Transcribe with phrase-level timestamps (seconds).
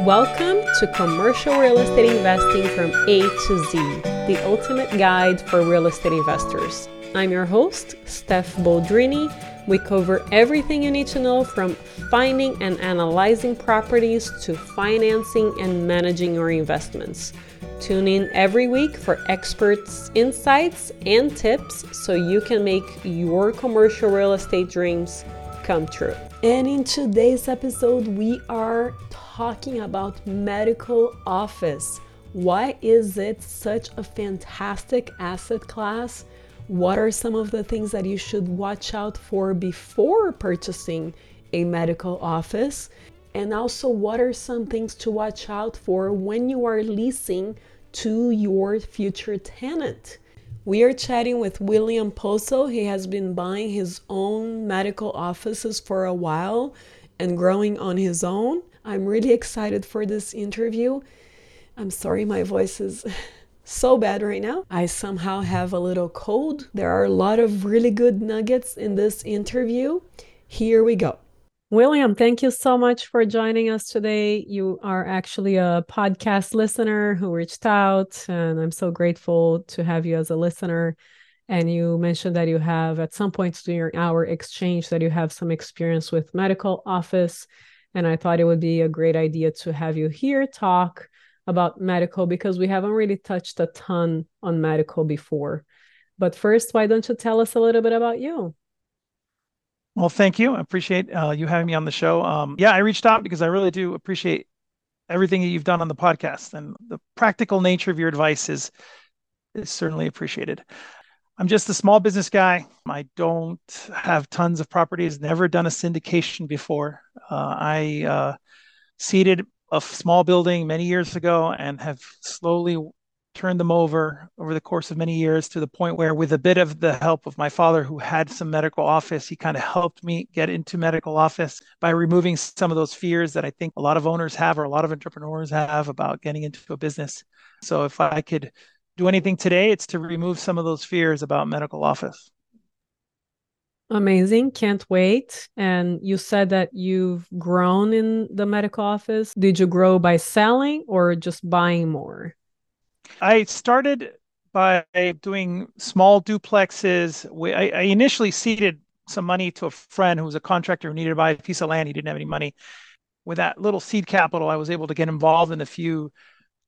[0.00, 3.78] Welcome to Commercial Real Estate Investing from A to Z,
[4.26, 6.88] the ultimate guide for real estate investors.
[7.14, 9.32] I'm your host, Steph Boldrini.
[9.68, 11.76] We cover everything you need to know from
[12.10, 17.32] finding and analyzing properties to financing and managing your investments.
[17.80, 24.10] Tune in every week for experts' insights and tips so you can make your commercial
[24.10, 25.24] real estate dreams
[25.64, 26.14] come true.
[26.42, 32.00] And in today's episode, we are talking about medical office.
[32.34, 36.26] Why is it such a fantastic asset class?
[36.68, 41.14] What are some of the things that you should watch out for before purchasing
[41.54, 42.90] a medical office?
[43.34, 47.56] And also, what are some things to watch out for when you are leasing
[47.92, 50.18] to your future tenant?
[50.66, 52.72] We are chatting with William Pozo.
[52.72, 56.74] He has been buying his own medical offices for a while
[57.18, 58.62] and growing on his own.
[58.82, 61.02] I'm really excited for this interview.
[61.76, 63.04] I'm sorry my voice is
[63.64, 64.64] so bad right now.
[64.70, 66.70] I somehow have a little cold.
[66.72, 70.00] There are a lot of really good nuggets in this interview.
[70.48, 71.18] Here we go.
[71.70, 74.44] William, thank you so much for joining us today.
[74.46, 80.06] You are actually a podcast listener who reached out, and I'm so grateful to have
[80.06, 80.96] you as a listener.
[81.48, 85.32] And you mentioned that you have, at some point during our exchange, that you have
[85.32, 87.46] some experience with medical office
[87.94, 91.08] and I thought it would be a great idea to have you here talk
[91.46, 95.64] about medical because we haven't really touched a ton on medical before.
[96.18, 98.54] But first, why don't you tell us a little bit about you?
[99.94, 100.54] Well, thank you.
[100.56, 102.22] I appreciate uh, you having me on the show.
[102.22, 104.46] Um, yeah, I reached out because I really do appreciate
[105.08, 108.72] everything that you've done on the podcast, and the practical nature of your advice is
[109.54, 110.64] is certainly appreciated.
[111.38, 112.66] I'm just a small business guy.
[112.88, 113.60] I don't
[113.94, 117.00] have tons of properties, never done a syndication before.
[117.30, 118.36] Uh, I uh,
[118.98, 122.76] seeded a small building many years ago and have slowly
[123.34, 126.38] turned them over over the course of many years to the point where, with a
[126.38, 129.62] bit of the help of my father, who had some medical office, he kind of
[129.62, 133.74] helped me get into medical office by removing some of those fears that I think
[133.76, 136.76] a lot of owners have or a lot of entrepreneurs have about getting into a
[136.76, 137.24] business.
[137.62, 138.52] So, if I could
[138.96, 142.30] do anything today, it's to remove some of those fears about medical office.
[143.90, 144.52] Amazing.
[144.52, 145.48] Can't wait.
[145.56, 149.34] And you said that you've grown in the medical office.
[149.38, 152.34] Did you grow by selling or just buying more?
[153.20, 154.12] I started
[154.52, 154.84] by
[155.20, 157.26] doing small duplexes.
[157.54, 161.16] I, initially seeded some money to a friend who was a contractor who needed to
[161.16, 161.88] buy a piece of land.
[161.88, 162.54] He didn't have any money.
[163.24, 166.12] With that little seed capital, I was able to get involved in a few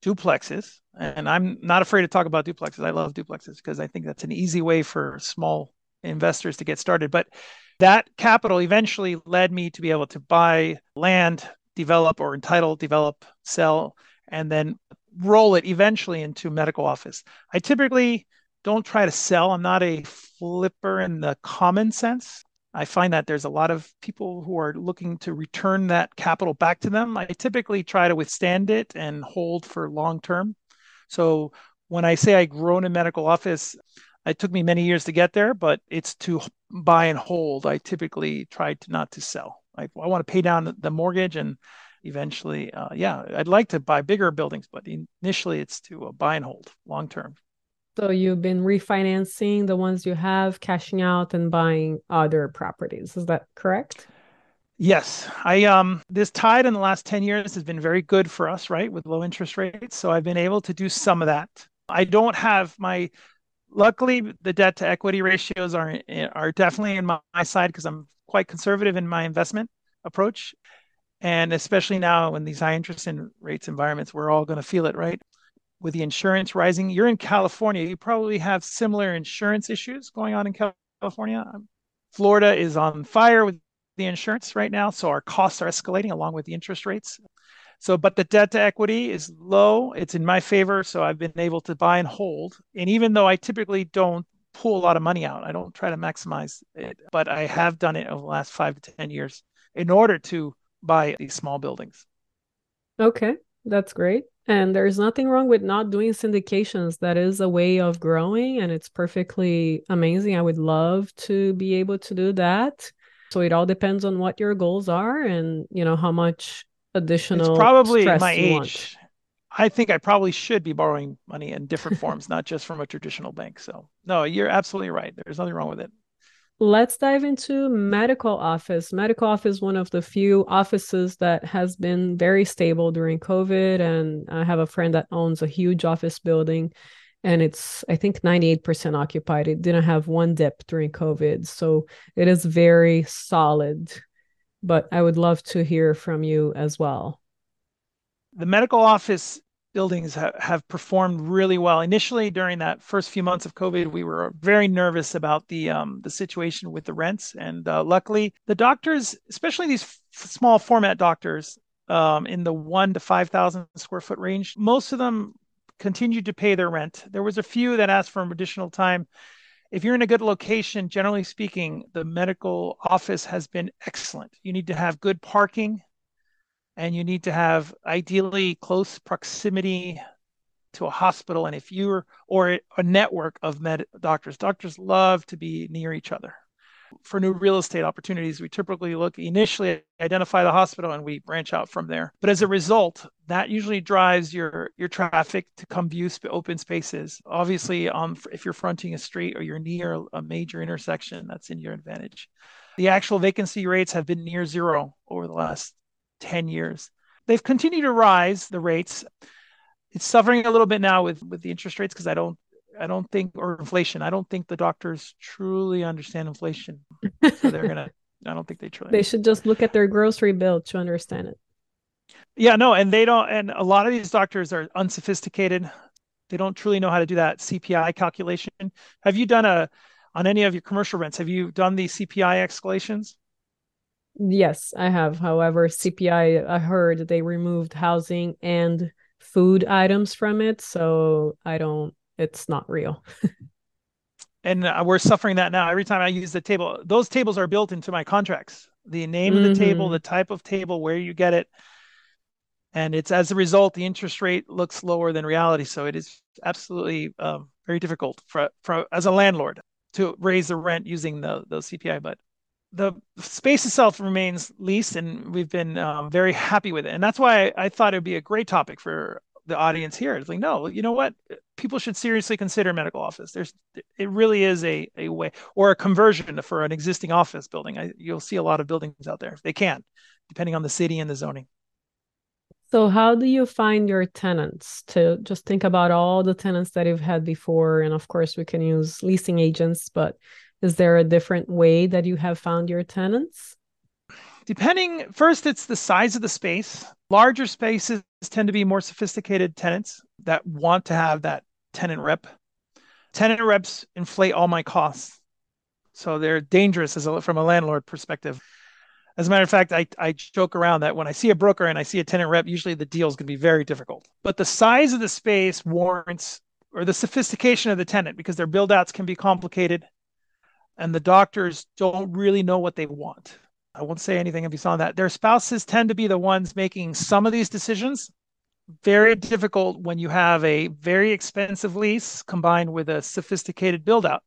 [0.03, 0.79] duplexes.
[0.99, 2.85] And I'm not afraid to talk about duplexes.
[2.85, 5.73] I love duplexes because I think that's an easy way for small
[6.03, 7.11] investors to get started.
[7.11, 7.29] But
[7.79, 13.25] that capital eventually led me to be able to buy land, develop or entitle, develop,
[13.45, 13.95] sell,
[14.29, 14.79] and then
[15.21, 17.23] roll it eventually into medical office.
[17.53, 18.27] I typically
[18.65, 19.53] don't try to sell.
[19.53, 22.43] I'm not a flipper in the common sense.
[22.75, 26.53] I find that there's a lot of people who are looking to return that capital
[26.53, 27.17] back to them.
[27.17, 30.57] I typically try to withstand it and hold for long term.
[31.09, 31.53] So
[31.89, 33.77] when I say I grown in medical office,
[34.27, 37.65] it took me many years to get there, but it's to buy and hold.
[37.65, 39.63] I typically try to not to sell.
[39.79, 41.57] I, I want to pay down the mortgage and
[42.07, 44.87] eventually, uh, yeah, I'd like to buy bigger buildings, but
[45.23, 47.35] initially it's to uh, buy and hold long term.
[47.97, 53.17] So you've been refinancing the ones you have, cashing out and buying other properties.
[53.17, 54.07] Is that correct?
[54.79, 55.31] Yes.
[55.45, 58.69] I um this tide in the last 10 years has been very good for us,
[58.69, 58.93] right?
[58.93, 59.97] With low interest rates.
[59.97, 61.49] So I've been able to do some of that.
[61.89, 63.11] I don't have my
[63.71, 65.99] luckily the debt to equity ratios are
[66.33, 69.71] are definitely in my, my side because I'm quite conservative in my investment
[70.05, 70.55] approach.
[71.21, 73.09] And especially now in these high interest
[73.41, 75.21] rates environments, we're all going to feel it, right?
[75.81, 76.91] with the insurance rising.
[76.91, 77.85] You're in California.
[77.85, 80.55] You probably have similar insurance issues going on in
[81.03, 81.45] California.
[81.55, 81.69] Um,
[82.13, 83.59] Florida is on fire with
[83.97, 87.21] the insurance right now, so our costs are escalating along with the interest rates.
[87.79, 89.93] So, but the debt to equity is low.
[89.93, 92.57] It's in my favor, so I've been able to buy and hold.
[92.75, 95.91] And even though I typically don't pull a lot of money out, I don't try
[95.91, 99.43] to maximize it, but I have done it over the last five to 10 years
[99.75, 102.07] in order to buy these small buildings.
[102.99, 104.25] Okay, that's great.
[104.49, 106.99] And there's nothing wrong with not doing syndications.
[107.01, 110.37] That is a way of growing and it's perfectly amazing.
[110.37, 112.91] I would love to be able to do that.
[113.31, 116.65] So it all depends on what your goals are and you know how much
[116.95, 118.53] additional it's probably my age.
[118.53, 118.97] Want.
[119.59, 122.87] I think I probably should be borrowing money in different forms, not just from a
[122.87, 123.59] traditional bank.
[123.59, 125.15] So no, you're absolutely right.
[125.25, 125.91] There's nothing wrong with it.
[126.59, 128.93] Let's dive into medical office.
[128.93, 133.81] Medical office is one of the few offices that has been very stable during COVID.
[133.81, 136.73] And I have a friend that owns a huge office building
[137.27, 139.49] and it's I think 98% occupied.
[139.49, 141.47] It didn't have one dip during COVID.
[141.47, 143.93] So it is very solid.
[144.63, 147.21] But I would love to hear from you as well.
[148.35, 149.41] The medical office
[149.77, 151.83] buildings ha- have performed really well.
[151.83, 156.01] Initially, during that first few months of COVID, we were very nervous about the um,
[156.03, 160.97] the situation with the rents, and uh, luckily, the doctors, especially these f- small format
[160.97, 161.59] doctors,
[161.89, 165.35] um, in the one to five thousand square foot range, most of them
[165.79, 167.05] continued to pay their rent.
[167.11, 169.07] There was a few that asked for additional time.
[169.71, 174.33] If you're in a good location, generally speaking, the medical office has been excellent.
[174.43, 175.83] You need to have good parking
[176.77, 180.01] and you need to have ideally close proximity
[180.75, 181.47] to a hospital.
[181.47, 186.13] And if you're or a network of med doctors doctors love to be near each
[186.13, 186.35] other.
[187.03, 191.53] For new real estate opportunities we typically look initially identify the hospital and we branch
[191.53, 192.13] out from there.
[192.21, 196.59] But as a result that usually drives your your traffic to come view sp- open
[196.59, 197.21] spaces.
[197.27, 201.59] Obviously um, if you're fronting a street or you're near a major intersection that's in
[201.59, 202.29] your advantage.
[202.77, 205.75] The actual vacancy rates have been near zero over the last
[206.21, 206.91] 10 years.
[207.27, 209.05] They've continued to rise, the rates.
[209.93, 212.39] It's suffering a little bit now with, with the interest rates because I don't
[212.79, 214.03] I don't think or inflation.
[214.03, 216.81] I don't think the doctors truly understand inflation.
[217.39, 217.91] So they're gonna
[218.27, 221.29] I don't think they truly They should just look at their grocery bill to understand
[221.29, 221.39] it.
[222.37, 225.71] Yeah, no, and they don't and a lot of these doctors are unsophisticated.
[226.29, 228.51] They don't truly know how to do that CPI calculation.
[229.03, 229.69] Have you done a
[230.15, 231.19] on any of your commercial rents?
[231.19, 233.15] Have you done the CPI escalations?
[234.19, 235.19] Yes, I have.
[235.19, 238.91] However, CPI, I heard they removed housing and
[239.21, 240.61] food items from it.
[240.61, 243.05] So I don't, it's not real.
[244.45, 245.69] and uh, we're suffering that now.
[245.69, 248.69] Every time I use the table, those tables are built into my contracts.
[248.87, 249.45] The name mm-hmm.
[249.45, 250.15] of the table, the mm-hmm.
[250.15, 251.49] type of table, where you get it.
[252.73, 255.65] And it's as a result, the interest rate looks lower than reality.
[255.65, 259.61] So it is absolutely um, very difficult for, for as a landlord
[259.95, 262.03] to raise the rent using the, the CPI.
[262.03, 262.19] But
[262.73, 266.95] the space itself remains leased, and we've been um, very happy with it.
[266.95, 270.17] And that's why I, thought it would be a great topic for the audience here.
[270.17, 271.15] It's like, no, you know what?
[271.57, 273.33] People should seriously consider medical office.
[273.33, 273.55] There's,
[273.97, 277.79] it really is a, a way or a conversion for an existing office building.
[277.79, 279.37] I, you'll see a lot of buildings out there.
[279.43, 279.83] They can,
[280.29, 281.47] depending on the city and the zoning.
[282.73, 284.83] So, how do you find your tenants?
[284.89, 288.45] To just think about all the tenants that you've had before, and of course, we
[288.45, 290.17] can use leasing agents, but
[290.63, 293.57] is there a different way that you have found your tenants?
[294.47, 296.85] Depending, first, it's the size of the space.
[297.11, 301.43] Larger spaces tend to be more sophisticated tenants that want to have that
[301.73, 302.27] tenant rep.
[303.13, 305.19] Tenant reps inflate all my costs.
[305.95, 308.41] So they're dangerous as a, from a landlord perspective.
[309.17, 311.67] As a matter of fact, I, I joke around that when I see a broker
[311.67, 314.07] and I see a tenant rep, usually the deal is going to be very difficult.
[314.23, 316.41] But the size of the space warrants,
[316.73, 319.87] or the sophistication of the tenant, because their build outs can be complicated
[320.79, 323.39] and the doctors don't really know what they want.
[323.75, 324.97] I won't say anything if you saw that.
[324.97, 328.11] Their spouses tend to be the ones making some of these decisions.
[328.83, 334.23] Very difficult when you have a very expensive lease combined with a sophisticated build out.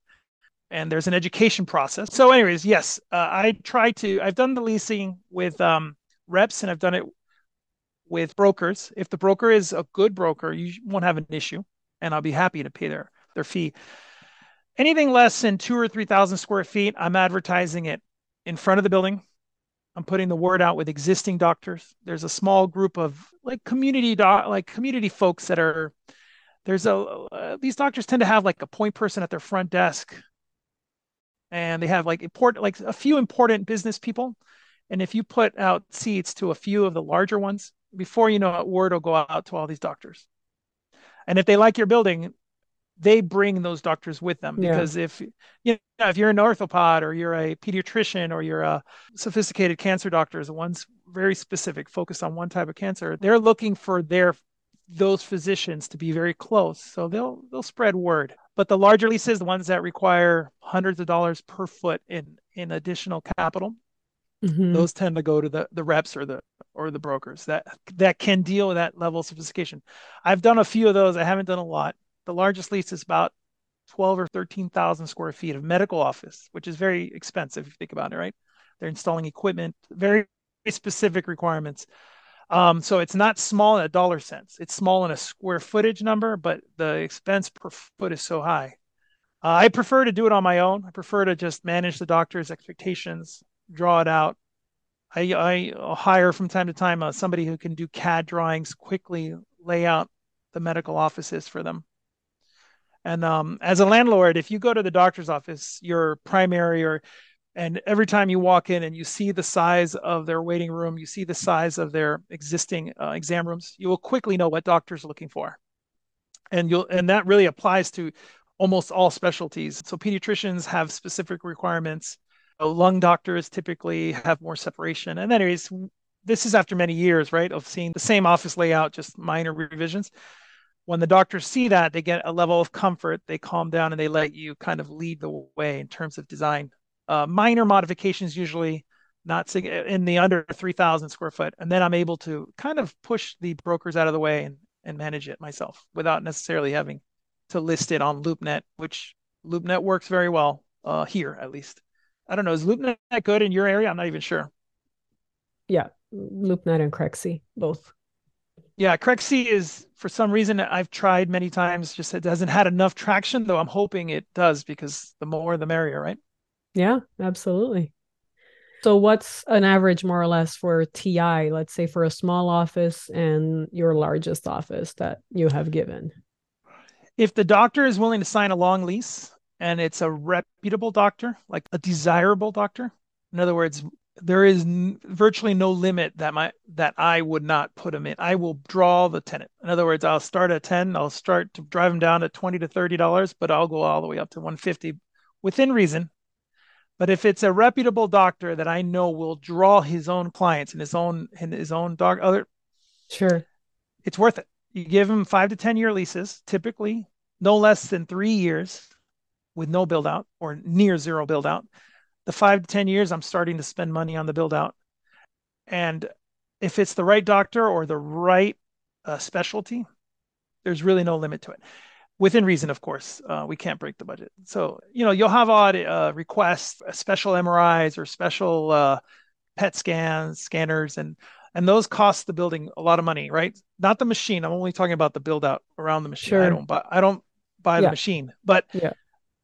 [0.72, 2.14] And there's an education process.
[2.14, 5.98] So, anyways, yes, uh, I try to, I've done the leasing with um,
[6.28, 7.04] reps and I've done it
[8.08, 8.94] with brokers.
[8.96, 11.64] If the broker is a good broker, you won't have an issue
[12.02, 13.74] and I'll be happy to pay their, their fee.
[14.80, 18.02] Anything less than two or 3,000 square feet, I'm advertising it
[18.46, 19.22] in front of the building.
[19.98, 21.96] I'm putting the word out with existing doctors.
[22.06, 25.92] There's a small group of like community doc, like community folks that are
[26.64, 29.70] there's a uh, these doctors tend to have like a point person at their front
[29.70, 30.16] desk
[31.52, 34.36] and they have like important like a few important business people
[34.90, 38.40] and if you put out seats to a few of the larger ones before you
[38.40, 40.28] know it word will go out to all these doctors
[41.28, 42.34] and if they like your building
[43.00, 44.72] they bring those doctors with them yeah.
[44.72, 45.22] because if
[45.64, 48.84] you know if you're an orthopod or you're a pediatrician or you're a
[49.16, 53.76] sophisticated cancer doctor the one's very specific focused on one type of cancer they're looking
[53.76, 54.34] for their
[54.90, 56.82] those physicians to be very close.
[56.82, 58.34] So they'll they'll spread word.
[58.56, 62.72] But the larger leases the ones that require hundreds of dollars per foot in in
[62.72, 63.76] additional capital
[64.44, 64.74] mm-hmm.
[64.74, 66.42] those tend to go to the the reps or the
[66.74, 67.66] or the brokers that
[67.96, 69.82] that can deal with that level of sophistication.
[70.26, 71.18] I've done a few of those.
[71.18, 71.96] I haven't done a lot
[72.26, 73.34] the largest lease is about
[73.90, 77.92] 12 or 13,000 square feet of medical office, which is very expensive if you think
[77.92, 78.36] about it, right?
[78.80, 80.26] They're installing equipment, very
[80.70, 81.86] specific requirements.
[82.50, 84.58] Um, so it's not small in a dollar sense.
[84.60, 88.76] It's small in a square footage number, but the expense per foot is so high.
[89.44, 90.84] Uh, I prefer to do it on my own.
[90.86, 94.36] I prefer to just manage the doctor's expectations, draw it out.
[95.16, 99.34] I, I hire from time to time uh, somebody who can do CAD drawings, quickly
[99.64, 100.10] lay out
[100.54, 101.84] the medical offices for them.
[103.06, 107.02] And um, as a landlord, if you go to the doctor's office, your primary or
[107.56, 110.98] and every time you walk in and you see the size of their waiting room,
[110.98, 114.64] you see the size of their existing uh, exam rooms, you will quickly know what
[114.64, 115.58] doctor's looking for.
[116.52, 118.12] And you'll and that really applies to
[118.58, 119.82] almost all specialties.
[119.86, 122.18] So pediatricians have specific requirements.
[122.60, 125.18] Lung doctors typically have more separation.
[125.18, 125.72] And anyways,
[126.26, 130.12] this is after many years, right, of seeing the same office layout, just minor revisions.
[130.90, 134.00] When the doctors see that, they get a level of comfort, they calm down and
[134.00, 136.72] they let you kind of lead the way in terms of design.
[137.08, 138.86] Uh, minor modifications usually
[139.24, 143.36] not in the under 3000 square foot and then i'm able to kind of push
[143.42, 147.02] the brokers out of the way and, and manage it myself without necessarily having
[147.50, 149.14] to list it on LoopNet, which
[149.46, 151.82] LoopNet works very well uh, here at least.
[152.28, 152.54] I don't know.
[152.54, 153.90] Is LoopNet good in your area?
[153.90, 154.52] I'm not even sure.
[155.68, 157.94] Yeah, LoopNet and Crexi both.
[158.80, 161.94] Yeah, Crexi is for some reason I've tried many times.
[161.94, 163.58] Just it hasn't had enough traction, though.
[163.58, 166.18] I'm hoping it does because the more the merrier, right?
[166.74, 167.94] Yeah, absolutely.
[168.82, 171.52] So, what's an average more or less for TI?
[171.52, 176.12] Let's say for a small office and your largest office that you have given
[177.20, 181.38] if the doctor is willing to sign a long lease and it's a reputable doctor,
[181.50, 182.94] like a desirable doctor,
[183.34, 183.84] in other words,
[184.18, 188.16] there is n- virtually no limit that my that I would not put them in.
[188.18, 189.52] I will draw the tenant.
[189.64, 192.60] In other words, I'll start at 10, I'll start to drive them down to 20
[192.60, 194.94] to 30 dollars, but I'll go all the way up to 150
[195.42, 196.10] within reason.
[196.98, 200.82] But if it's a reputable doctor that I know will draw his own clients and
[200.82, 202.46] his own and his own dog other
[203.10, 203.46] sure.
[204.04, 204.48] It's worth it.
[204.72, 207.08] You give them 5 to 10 year leases, typically
[207.42, 208.88] no less than three years
[209.56, 211.66] with no build out or near zero build out.
[212.26, 214.76] The five to 10 years, I'm starting to spend money on the build out.
[215.68, 216.08] And
[216.62, 218.58] if it's the right doctor or the right
[219.06, 219.86] uh, specialty,
[220.64, 221.62] there's really no limit to it.
[222.18, 224.32] Within reason, of course, uh, we can't break the budget.
[224.44, 229.00] So, you know, you'll have odd uh, requests, uh, special MRIs or special uh,
[229.56, 231.16] PET scans, scanners, and
[231.56, 233.58] and those cost the building a lot of money, right?
[233.80, 234.46] Not the machine.
[234.46, 236.30] I'm only talking about the build out around the machine.
[236.30, 236.44] Sure.
[236.44, 237.24] I don't buy I don't
[237.62, 237.88] buy yeah.
[237.88, 238.94] the machine, but yeah.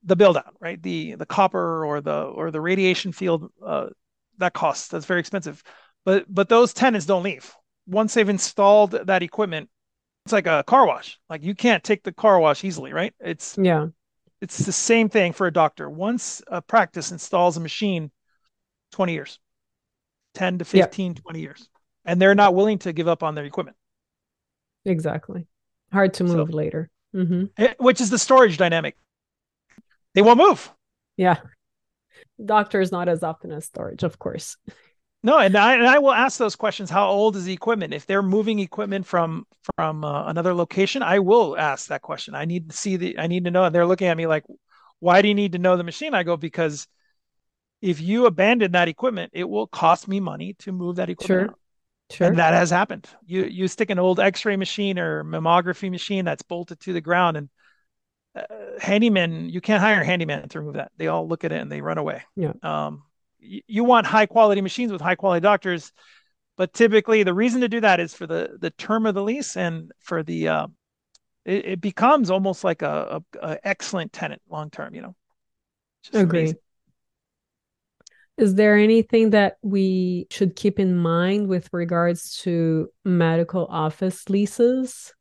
[0.05, 0.81] The build out, right?
[0.81, 3.88] The the copper or the or the radiation field uh,
[4.38, 4.88] that costs.
[4.88, 5.63] That's very expensive.
[6.05, 7.53] But but those tenants don't leave.
[7.88, 9.69] Once they've installed that equipment,
[10.25, 11.19] it's like a car wash.
[11.29, 13.13] Like you can't take the car wash easily, right?
[13.19, 13.88] It's yeah.
[14.41, 15.89] It's the same thing for a doctor.
[15.89, 18.12] Once a practice installs a machine,
[18.91, 19.39] 20 years.
[20.35, 21.21] 10 to 15, yeah.
[21.21, 21.69] 20 years
[22.05, 23.75] and they're not willing to give up on their equipment.
[24.85, 25.47] Exactly.
[25.91, 26.89] Hard to move so, later.
[27.15, 27.45] Mm-hmm.
[27.57, 28.95] Eh, which is the storage dynamic.
[30.15, 30.72] They won't move.
[31.17, 31.38] Yeah.
[32.43, 34.57] Doctor is not as often as storage, of course.
[35.22, 36.89] No, and I, and I will ask those questions.
[36.89, 37.93] How old is the equipment?
[37.93, 39.45] If they're moving equipment from
[39.75, 42.36] from uh, another location, I will ask that question.
[42.36, 43.17] I need to see the.
[43.17, 43.65] I need to know.
[43.65, 44.43] And they're looking at me like,
[45.00, 46.88] "Why do you need to know the machine?" I go because
[47.81, 51.50] if you abandon that equipment, it will cost me money to move that equipment.
[51.50, 51.57] Sure.
[52.12, 52.27] Sure.
[52.27, 53.10] And that has happened.
[53.25, 57.36] You you stick an old X-ray machine or mammography machine that's bolted to the ground,
[57.36, 57.50] and
[58.36, 58.42] uh,
[58.80, 60.92] handyman you can't hire a handyman to remove that.
[60.98, 62.24] They all look at it and they run away.
[62.36, 62.54] Yeah.
[62.63, 63.04] Um,
[63.39, 65.92] you, you want high quality machines with high quality doctors,
[66.58, 69.56] but typically the reason to do that is for the the term of the lease
[69.56, 70.68] and for the uh,
[71.46, 74.96] it, it becomes almost like a, a, a excellent tenant long term.
[74.96, 75.15] You know.
[76.13, 76.39] Agree.
[76.39, 76.58] Amazing.
[78.38, 85.13] Is there anything that we should keep in mind with regards to medical office leases?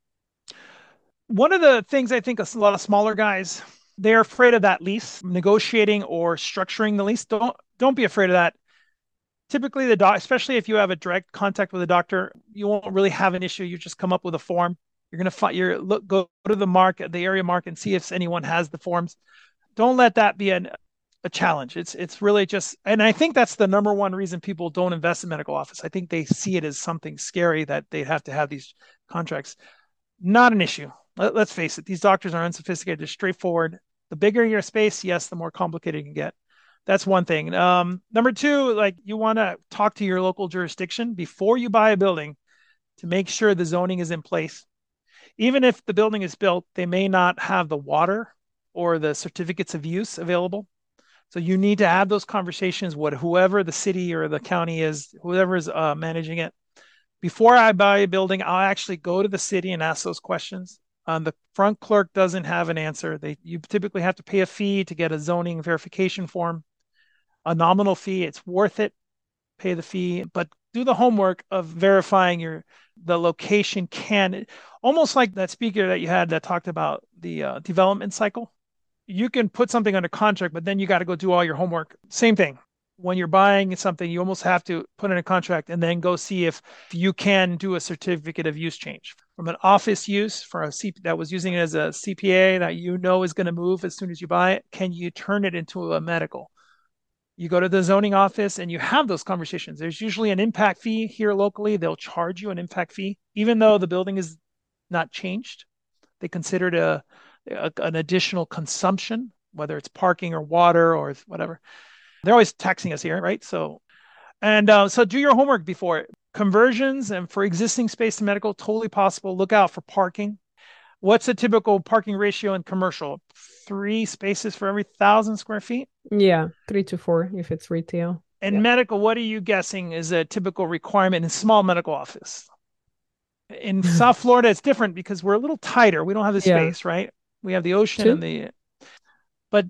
[1.28, 3.62] One of the things I think a lot of smaller guys
[3.98, 7.24] they're afraid of that lease, negotiating or structuring the lease.
[7.24, 8.54] Don't don't be afraid of that.
[9.50, 12.92] Typically, the doc, especially if you have a direct contact with a doctor, you won't
[12.92, 13.64] really have an issue.
[13.64, 14.76] You just come up with a form.
[15.10, 18.10] You're gonna find your look go to the market, the area mark, and see if
[18.10, 19.16] anyone has the forms.
[19.76, 20.70] Don't let that be an
[21.22, 21.76] a challenge.
[21.76, 25.24] It's it's really just, and I think that's the number one reason people don't invest
[25.24, 25.80] in medical office.
[25.82, 28.74] I think they see it as something scary that they have to have these
[29.08, 29.56] contracts.
[30.20, 30.90] Not an issue.
[31.16, 33.00] Let, us face it; these doctors are unsophisticated.
[33.00, 33.78] They're straightforward.
[34.11, 36.35] The bigger your space, yes, the more complicated it can get.
[36.87, 37.54] That's one thing.
[37.54, 41.90] Um, number two, like you want to talk to your local jurisdiction before you buy
[41.90, 42.37] a building
[42.99, 44.66] to make sure the zoning is in place.
[45.38, 48.28] Even if the building is built, they may not have the water
[48.75, 50.66] or the certificates of use available
[51.35, 55.12] so you need to have those conversations with whoever the city or the county is,
[55.21, 56.54] whoever is uh, managing it.
[57.21, 60.78] Before I buy a building, I'll actually go to the city and ask those questions.
[61.06, 63.18] Um, the front clerk doesn't have an answer.
[63.18, 66.64] They you typically have to pay a fee to get a zoning verification form,
[67.44, 68.25] a nominal fee.
[68.25, 68.92] It's worth it.
[69.58, 72.64] Pay the fee, but do the homework of verifying your
[73.04, 74.46] the location can
[74.82, 78.52] almost like that speaker that you had that talked about the uh, development cycle.
[79.06, 81.54] You can put something under contract, but then you got to go do all your
[81.54, 81.96] homework.
[82.08, 82.58] Same thing
[82.96, 86.16] when you're buying something, you almost have to put in a contract and then go
[86.16, 90.62] see if you can do a certificate of use change from an office use for
[90.62, 93.52] a C that was using it as a CPA that you know is going to
[93.52, 94.64] move as soon as you buy it.
[94.70, 96.50] Can you turn it into a medical?
[97.36, 99.80] You go to the zoning office and you have those conversations.
[99.80, 101.76] There's usually an impact fee here locally.
[101.76, 104.36] They'll charge you an impact fee, even though the building is
[104.88, 105.64] not changed.
[106.20, 107.02] They consider it a,
[107.50, 111.60] a an additional consumption, whether it's parking or water or whatever
[112.24, 113.42] they're always taxing us here, right?
[113.42, 113.80] So,
[114.42, 118.88] and uh, so do your homework before conversions and for existing space to medical, totally
[118.88, 119.36] possible.
[119.36, 120.38] Look out for parking.
[121.00, 123.20] What's a typical parking ratio in commercial?
[123.66, 125.88] Three spaces for every thousand square feet?
[126.10, 128.22] Yeah, three to four if it's retail.
[128.40, 132.46] And medical, what are you guessing is a typical requirement in small medical office?
[133.48, 136.04] In South Florida, it's different because we're a little tighter.
[136.04, 136.90] We don't have the space, yeah.
[136.90, 137.10] right?
[137.42, 138.10] We have the ocean Two?
[138.12, 138.50] and the
[139.50, 139.66] but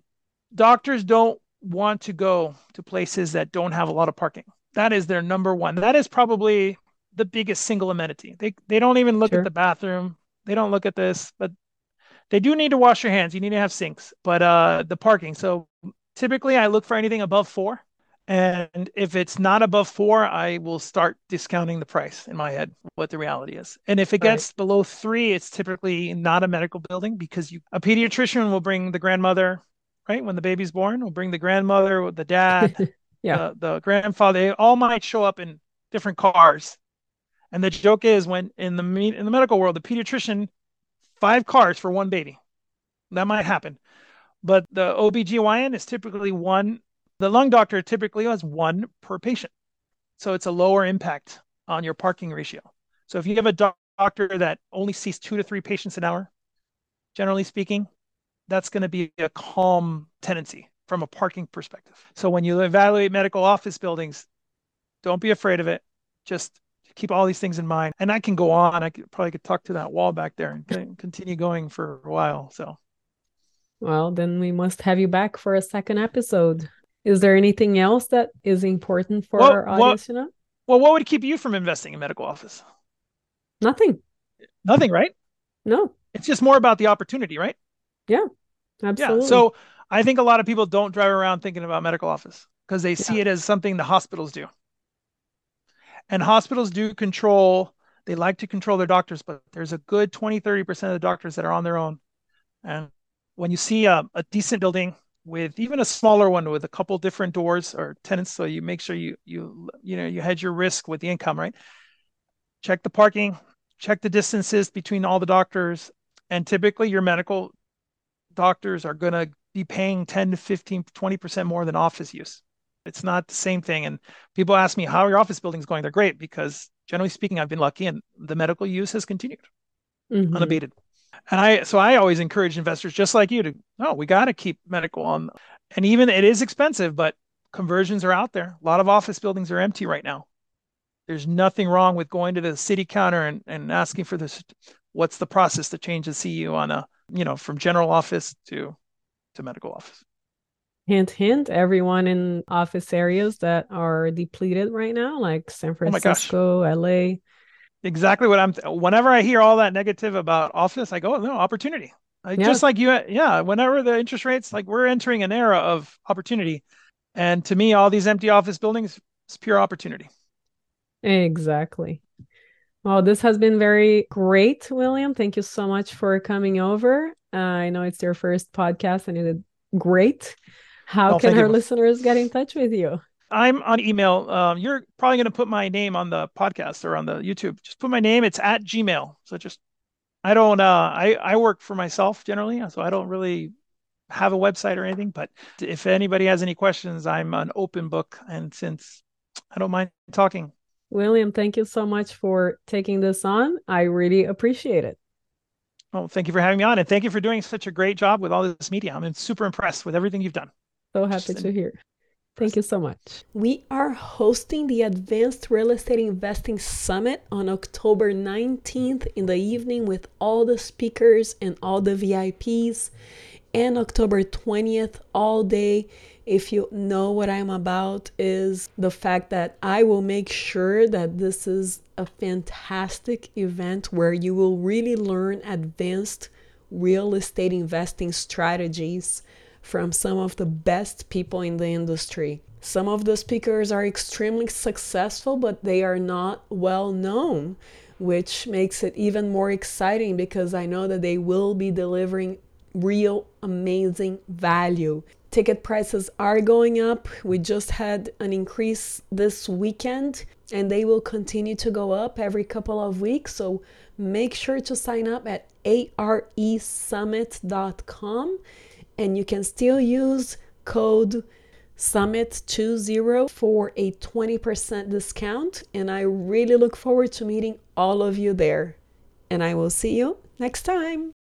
[0.55, 4.45] doctors don't want to go to places that don't have a lot of parking.
[4.75, 5.77] That is their number one.
[5.77, 6.79] That is probably
[7.15, 8.37] the biggest single amenity.
[8.39, 9.41] They they don't even look sure.
[9.41, 10.17] at the bathroom.
[10.47, 11.53] They don't look at this, but
[12.31, 13.35] they do need to wash your hands.
[13.35, 14.13] You need to have sinks.
[14.23, 15.35] But uh the parking.
[15.35, 15.69] So
[16.17, 17.81] typically I look for anything above 4
[18.27, 22.75] and if it's not above 4, I will start discounting the price in my head
[22.95, 23.77] what the reality is.
[23.87, 24.57] And if it gets right.
[24.57, 28.99] below 3, it's typically not a medical building because you a pediatrician will bring the
[28.99, 29.61] grandmother
[30.09, 30.25] right?
[30.25, 32.77] When the baby's born, we'll bring the grandmother, the dad,
[33.23, 34.41] yeah, the, the grandfather.
[34.41, 36.77] They all might show up in different cars.
[37.53, 40.49] And the joke is when in the in the medical world, the pediatrician,
[41.21, 42.39] five cars for one baby.
[43.13, 43.79] That might happen.
[44.43, 46.81] But the OBGYN is typically one,
[47.19, 49.53] the lung doctor typically has one per patient.
[50.19, 52.61] So it's a lower impact on your parking ratio.
[53.07, 56.31] So if you have a doctor that only sees two to three patients an hour,
[57.15, 57.87] generally speaking,
[58.49, 62.03] that's going to be a calm tendency from a parking perspective.
[62.15, 64.27] So when you evaluate medical office buildings,
[65.03, 65.83] don't be afraid of it.
[66.27, 66.53] Just
[66.95, 67.95] keep all these things in mind.
[67.99, 68.83] And I can go on.
[68.83, 72.11] I could probably could talk to that wall back there and continue going for a
[72.11, 72.51] while.
[72.51, 72.79] So,
[73.81, 76.69] well, then we must have you back for a second episode.
[77.05, 80.31] Is there anything else that is important for well, our audience well, know?
[80.67, 82.63] Well, what would keep you from investing in medical office?
[83.61, 84.01] Nothing.
[84.65, 85.15] Nothing, right?
[85.65, 85.93] No.
[86.15, 87.57] It's just more about the opportunity, right?
[88.09, 88.27] Yeah,
[88.83, 89.25] absolutely.
[89.25, 89.29] Yeah.
[89.29, 89.55] So
[89.91, 92.95] I think a lot of people don't drive around thinking about medical office because they
[92.95, 93.23] see yeah.
[93.23, 94.47] it as something the hospitals do.
[96.09, 97.73] And hospitals do control,
[98.07, 101.37] they like to control their doctors, but there's a good 20, 30% of the doctors
[101.37, 101.99] that are on their own.
[102.63, 102.89] And
[103.37, 106.99] when you see a, a decent building with even a smaller one with a couple
[106.99, 110.53] different doors or tenants, so you make sure you you you know you hedge your
[110.53, 111.55] risk with the income, right?
[112.63, 113.39] Check the parking,
[113.79, 115.91] check the distances between all the doctors,
[116.31, 117.53] and typically your medical
[118.35, 122.43] doctors are going to be paying 10 to 15, 20% more than office use.
[122.85, 123.87] It's not the same thing.
[123.87, 123.99] And
[124.35, 125.83] people ask me, how are your office buildings going?
[125.83, 129.41] They're great because generally speaking, I've been lucky and the medical use has continued
[130.13, 130.37] mm-hmm.
[130.37, 130.73] unabated.
[131.31, 134.35] And I, so I always encourage investors just like you to, oh, we got to
[134.35, 135.31] keep medical on.
[135.77, 137.15] And even it is expensive, but
[137.53, 138.57] conversions are out there.
[138.61, 140.27] A lot of office buildings are empty right now.
[141.07, 144.43] There's nothing wrong with going to the city counter and, and asking for this.
[144.93, 148.77] What's the process to change the CU on a you know, from general office to
[149.35, 150.03] to medical office.
[150.87, 156.65] Hint, hint, everyone in office areas that are depleted right now, like San oh Francisco,
[156.65, 157.17] oh LA.
[157.83, 158.53] Exactly what I'm.
[158.65, 161.93] Whenever I hear all that negative about office, I go, oh, no, opportunity.
[162.27, 162.37] yeah.
[162.37, 163.41] Just like you, yeah.
[163.41, 166.63] Whenever the interest rates, like we're entering an era of opportunity,
[167.15, 170.09] and to me, all these empty office buildings is pure opportunity.
[171.03, 172.01] Exactly.
[172.85, 175.15] Well, this has been very great, William.
[175.15, 177.15] Thank you so much for coming over.
[177.33, 179.45] Uh, I know it's your first podcast and you did
[179.79, 180.37] great.
[180.85, 181.53] How oh, can our you.
[181.53, 183.01] listeners get in touch with you?
[183.31, 184.29] I'm on email.
[184.29, 187.59] Um, you're probably going to put my name on the podcast or on the YouTube.
[187.63, 188.23] Just put my name.
[188.23, 189.15] It's at Gmail.
[189.25, 189.59] So just,
[190.23, 192.63] I don't, uh, I, I work for myself generally.
[192.69, 193.53] So I don't really
[194.11, 195.09] have a website or anything.
[195.09, 198.21] But if anybody has any questions, I'm an open book.
[198.29, 199.03] And since
[199.51, 200.53] I don't mind talking,
[200.95, 203.59] William, thank you so much for taking this on.
[203.67, 204.97] I really appreciate it.
[205.93, 207.97] Well, thank you for having me on, and thank you for doing such a great
[207.97, 208.95] job with all this media.
[208.95, 210.53] I'm super impressed with everything you've done.
[210.93, 211.73] So happy Just, to hear.
[212.37, 213.25] Thank you so much.
[213.33, 219.87] We are hosting the Advanced Real Estate Investing Summit on October 19th in the evening
[219.87, 222.91] with all the speakers and all the VIPs,
[223.53, 225.89] and October 20th all day.
[226.27, 231.19] If you know what I'm about, is the fact that I will make sure that
[231.19, 236.31] this is a fantastic event where you will really learn advanced
[236.71, 239.23] real estate investing strategies
[239.61, 242.43] from some of the best people in the industry.
[242.61, 247.57] Some of the speakers are extremely successful, but they are not well known,
[247.99, 252.39] which makes it even more exciting because I know that they will be delivering
[252.75, 255.03] real amazing value.
[255.35, 257.09] Ticket prices are going up.
[257.25, 262.45] We just had an increase this weekend and they will continue to go up every
[262.45, 263.35] couple of weeks.
[263.35, 263.61] So
[263.99, 268.39] make sure to sign up at aresummit.com
[268.97, 271.25] and you can still use code
[271.77, 278.33] summit20 for a 20% discount and i really look forward to meeting all of you
[278.33, 278.77] there
[279.29, 281.14] and i will see you next time